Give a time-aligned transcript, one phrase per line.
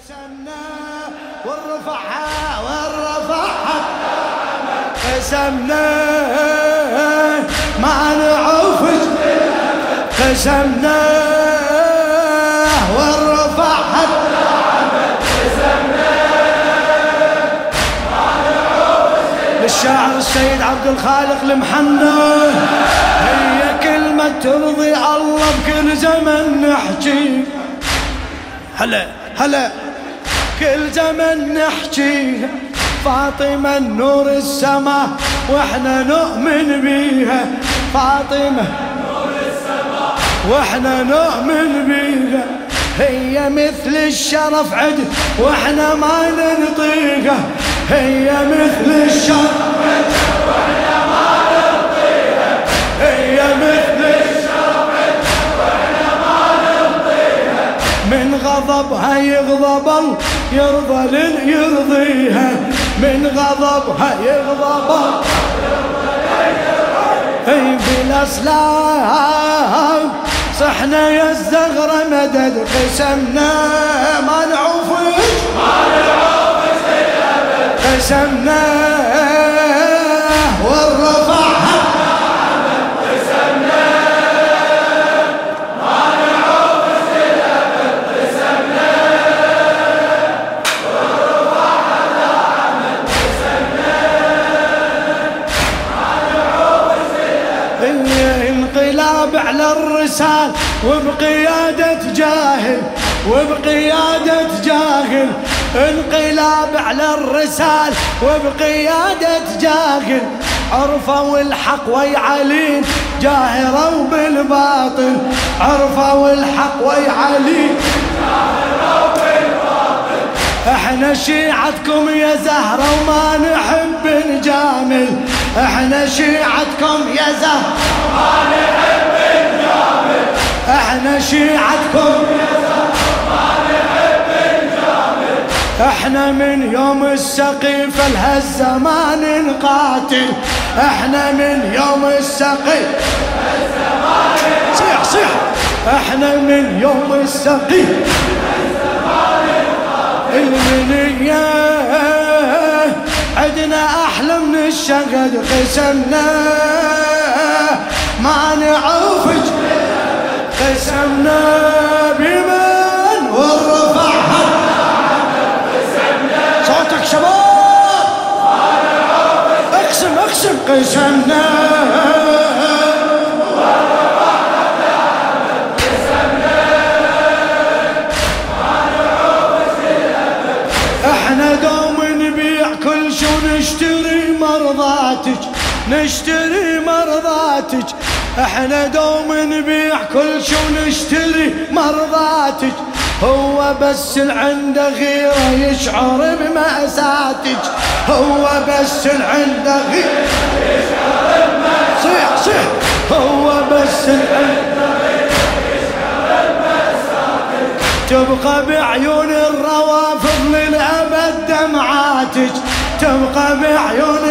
[0.00, 0.62] قسمنا
[1.44, 3.80] والرفعها والرفعها
[5.04, 5.90] قسمنا
[7.82, 9.02] ما نعوفج
[10.20, 11.00] قسمنا
[12.96, 14.06] والرفعها
[19.62, 22.10] للشاعر السيد عبد الخالق المحنى
[23.20, 27.44] هي كلمة ترضي الله بكل زمن نحكي.
[28.78, 29.06] هلا
[29.38, 29.89] هلا.
[30.60, 32.46] كل زمن نحكي
[33.04, 35.08] فاطمة نور السماء
[35.48, 37.46] وإحنا نؤمن بيها.
[37.94, 38.66] فاطمة
[39.02, 40.14] نور السماء
[40.50, 42.44] وإحنا نؤمن بيها.
[42.98, 44.98] هي مثل الشرف عد
[45.38, 47.38] وإحنا ما ننطيها
[47.90, 49.56] هي مثل الشرف
[49.86, 50.10] عد
[50.48, 52.52] وإحنا ما ننطيها
[53.00, 55.20] هي مثل الشرف عد
[55.58, 57.66] وإحنا ما ننطيها
[58.10, 60.16] من غضبها يغضب الله.
[60.52, 62.50] يرضى لن يرضيها
[62.98, 64.88] من غضبها يغضب
[67.48, 69.30] أي بالأسلام
[70.60, 73.52] صحنا يا الزغرة مدد قسمنا.
[74.20, 75.18] ما نعوفك
[75.56, 75.72] ما
[76.06, 77.10] نعوفك
[77.84, 78.62] قسمنا.
[100.10, 100.52] الرسال
[100.86, 102.82] وبقيادة جاهل
[103.30, 105.28] وبقيادة جاهل
[105.74, 110.20] انقلاب على الرسال وبقيادة جاهل
[110.72, 112.82] عرفوا الحق ويعلين
[113.22, 115.16] جاهروا بالباطل
[115.60, 117.74] عرفوا الحق ويعلين
[118.20, 120.20] جاهروا بالباطل
[120.68, 125.08] إحنا شيعتكم يا زهرة وما نحب نجامل
[125.58, 127.74] إحنا شيعتكم يا زهرة
[128.12, 128.99] وما نحب
[130.70, 132.24] إحنا شيعتكم.
[135.80, 140.26] إحنا من يوم السقيفة لهالزمان نقاتل
[140.78, 142.98] إحنا من يوم السقيفة
[144.74, 145.30] صيح صيح.
[145.88, 147.94] إحنا من يوم السقيفة
[150.34, 151.46] المنية.
[153.36, 156.26] عدنا أحلى من الشقد قسمنا.
[158.22, 159.46] ما نعوفج
[170.70, 171.44] قسمنا.
[181.04, 185.42] إحنا دوم نبيع كل شو نشتري مرضاتك
[185.90, 188.09] نشتري مرضاتك.
[188.38, 192.72] إحنا دوم نبيع كل شو نشتري مرضاتك.
[193.22, 197.62] هو بس اللي عنده غيره يشعر بمأساتك.
[198.08, 200.28] هو بس اللي عنده غيره
[200.62, 202.64] يشعر بمأساتك صيح صيح.
[203.18, 204.90] هو بس اللي عنده
[208.10, 212.52] تبقى بعيون الروافض للأبد دمعاتك.
[213.00, 214.29] تبقى بعيون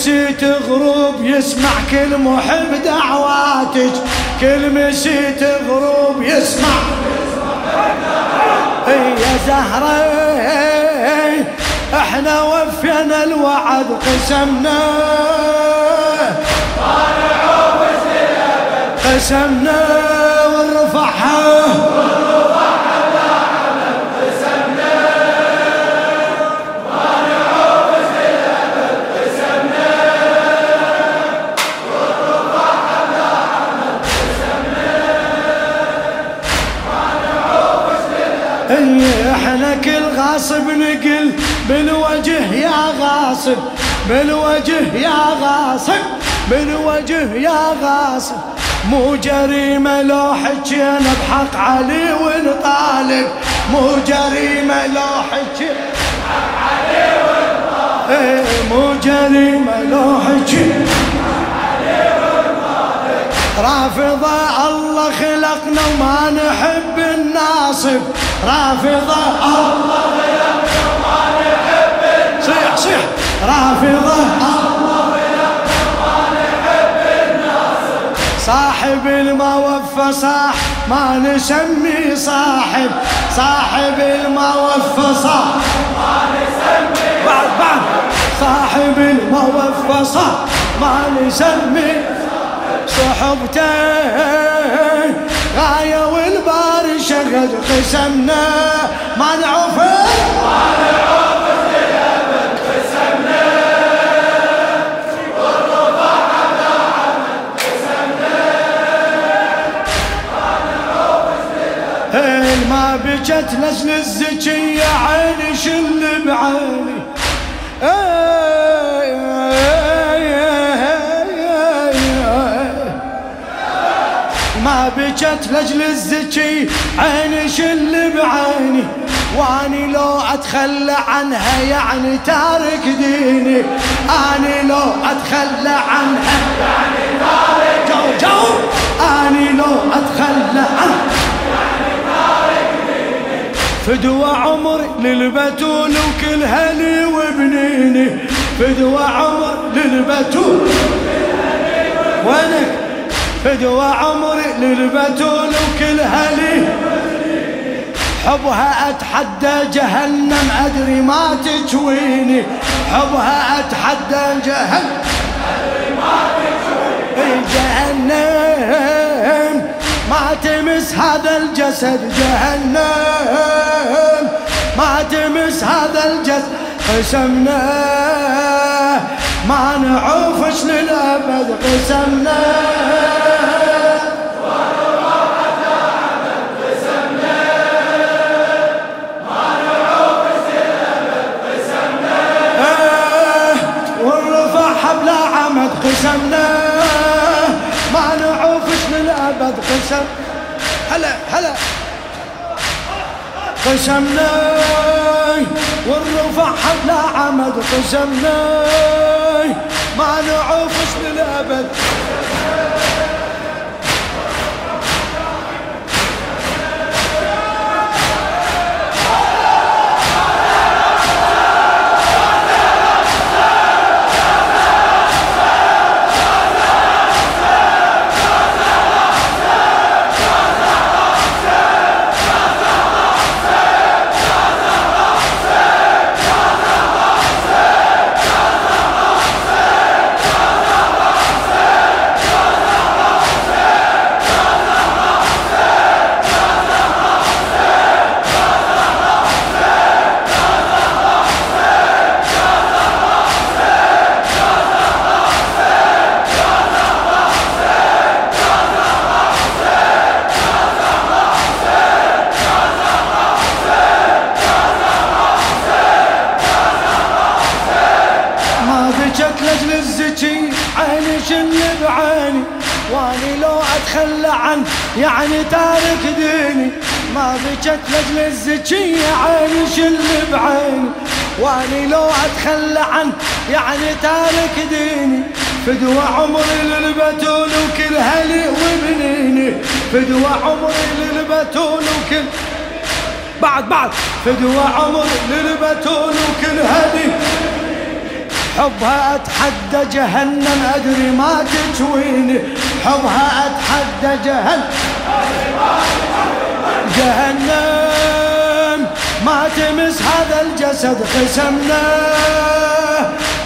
[0.00, 3.92] كل مسيت غروب يسمع كل محب دعواتك.
[4.40, 6.68] كل مسيت غروب يسمع.
[8.88, 9.96] يا زهرة
[11.94, 14.78] إحنا وفينا الوعد قسمنا.
[19.04, 19.80] قسمنا
[20.46, 21.64] ونرفعها
[40.40, 41.32] غاصب نقل
[41.68, 43.56] بالوجه يا غاصب
[44.08, 46.02] بالوجه يا غاصب
[46.50, 48.36] بالوجه يا غاصب.
[48.90, 53.28] مو جريمة لو حكينا بحق علي ونطالب.
[53.72, 55.86] مو جريمة لو حكينا
[56.24, 60.20] بحق علي ونطالب مو جريمة لو
[63.60, 68.00] رافضة الله خلقنا وما نحب الناصب.
[68.44, 70.29] رافضة الله
[72.80, 73.00] صيح
[77.30, 78.12] الناصب
[78.46, 80.54] صاحب الموفى صاح
[80.88, 82.90] ما نسمي صاحب.
[83.36, 85.40] صاحب الموفصة
[85.96, 87.82] ما نسمي بعد بعد.
[88.40, 90.26] صاحب الموفصة
[90.80, 91.92] ما نسمي
[92.86, 93.70] صحبته
[95.56, 98.44] غاية والبار شغل قسمنا
[99.16, 101.09] ما نعوفه
[112.68, 117.00] ما بجت نزل الزكية عيني شل بعيني.
[124.64, 126.68] ما بجت لجل الزكي
[126.98, 128.84] عيني شل بعيني.
[129.36, 133.62] واني لو أتخلى عنها يعني تارك ديني.
[134.10, 138.42] أني لو أتخلى عنها يعني تارك جو جو
[139.06, 140.79] أني لو أتخلى عنها
[143.86, 148.08] فدوى عمري للبتول وكل هلي وبنيني.
[148.58, 150.68] فدوى عمر للبتول
[152.26, 152.70] وينك؟
[153.44, 156.68] فدوى عمري للبتول وكل هلي
[158.26, 162.42] حبها أتحدى جهنم أدري ما تجويني.
[162.92, 165.00] حبها أتحدى جهنم
[165.50, 167.42] أدري ما تجويني.
[167.54, 168.50] جهنم.
[170.10, 172.78] ما تمس هذا الجسد جهنم.
[174.78, 176.52] ما تمس هذا الجسد
[176.88, 177.62] قسمنا.
[179.48, 182.79] ما نعوفش للأبد قسمنا.
[203.72, 204.30] قسمنا
[205.86, 208.60] والرفع حبل عمد قسمنا
[273.76, 274.64] اتخلى عن
[274.98, 276.70] يعني تارك ديني.
[277.14, 279.98] ما بكت لجل الزكية عيني شل
[280.32, 280.88] بعيني.
[281.40, 283.12] واني لو اتخلى عن
[283.52, 285.22] يعني تارك ديني.
[285.66, 289.54] فدوى عمري للبتول وكل هلي وبنيني
[289.92, 292.24] فدوى عمري للبتول وكل
[293.42, 293.90] بعد بعد.
[294.24, 297.12] فدوى عمري للبتول وكل هلي.
[298.58, 302.40] حبها أتحدى جهنم أدري ما تجويني.
[302.84, 304.70] حبها أتحدى جهنم.
[306.96, 308.86] جهنم.
[309.26, 311.82] ما تمس هذا الجسد قسمنا.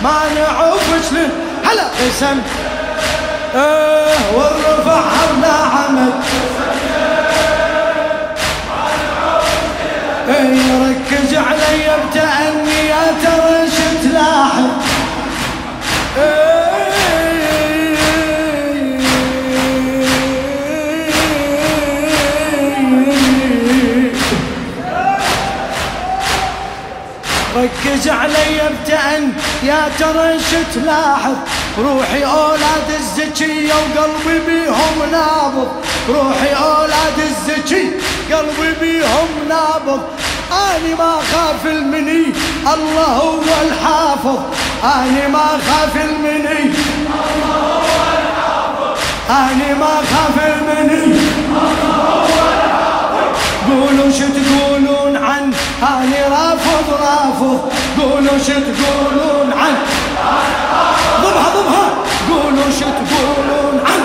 [0.02, 1.30] ما نعوف شلون
[1.64, 2.38] هلا قسم.
[3.56, 6.12] أه والرفع حبنا عمل.
[10.28, 13.53] إيه ركز علي بتأني يا ترى.
[28.08, 29.32] علي ابتأن
[29.62, 31.36] يا ترى شت لاحظ
[31.78, 35.68] روحي أولاد الزكية وقلبي بيهم نابض.
[36.08, 37.90] روحي أولاد الزكي
[38.32, 40.00] قلبي بيهم نابض.
[40.52, 42.24] اني ما خاف المني
[42.74, 44.38] الله هو الحافظ.
[44.84, 48.98] اني ما خاف المني الله هو الحافظ
[49.30, 51.04] اني ما خاف المني.
[51.04, 53.34] الله هو الحافظ
[53.68, 55.52] قولوا شو تقولون عن
[55.84, 57.60] اني رافض رافض.
[57.98, 59.74] قولوا شو تقولون عن
[61.22, 61.84] ضبها ضبها.
[62.30, 64.00] قولوا شو تقولون عن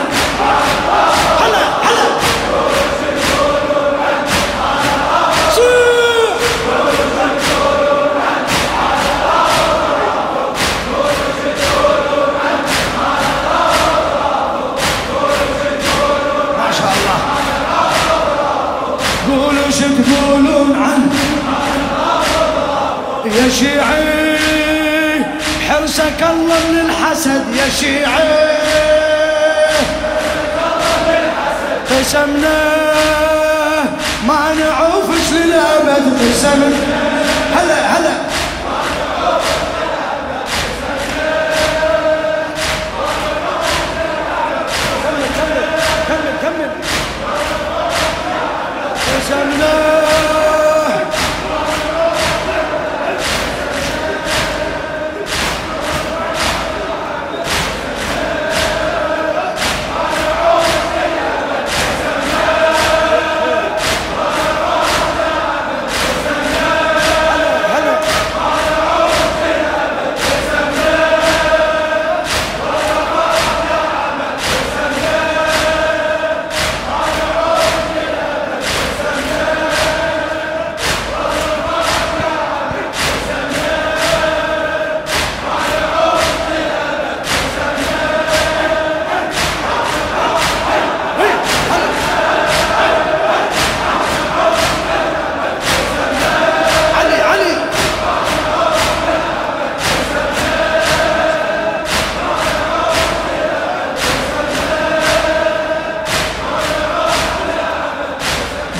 [27.20, 28.50] الحسد يا شيعي
[31.90, 32.60] قسمنا
[34.28, 36.78] ما نعوفش للأبد قسمنا
[37.56, 37.89] هلا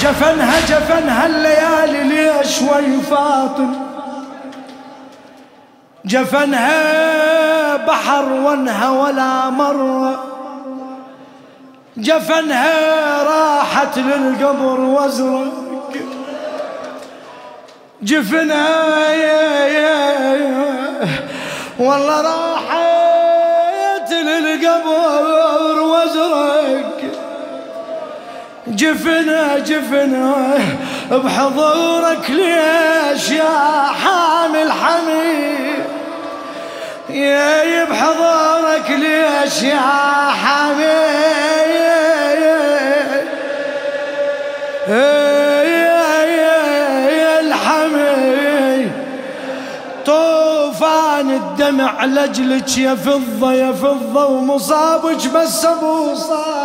[0.02, 3.74] جفنها جفنها الليالي ليش شوي فاطم.
[6.06, 10.24] جفنها بحر وانها ولا مرة.
[11.98, 15.54] جفنها راحت للقبر وازرق
[18.02, 21.08] جفنها يا يا يا
[21.80, 26.59] والله راحت للقبر وازرق
[28.80, 30.58] جفنا جفنا
[31.12, 35.84] بحضورك ليش يا حامل حميد؟
[37.10, 39.80] يا بحضورك ليش يا
[40.44, 40.80] حامل؟
[46.40, 48.92] يا الحميد
[50.06, 56.59] طوفان الدمع لجلك يا فضة يا فضة ومصابك بس أبو صالح.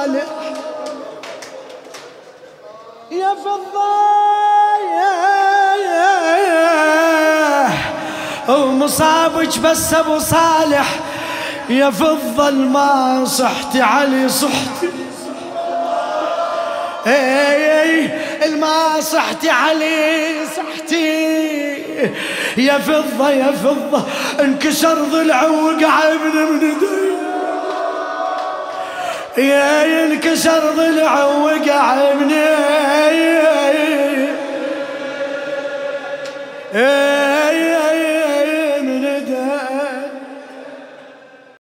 [3.24, 5.14] يا فضايا.
[8.48, 10.86] ومصابك بس أبو صالح.
[11.68, 14.88] يا فضة ما صحتي علي صحتي
[17.06, 18.10] اي
[18.44, 21.34] الما صحتي علي صحتي
[22.56, 24.02] يا فضة يا فضة
[24.40, 26.72] انكسر ضلع وقع ابن من دي
[29.38, 32.44] يا ينكسر ضلع وقع مني.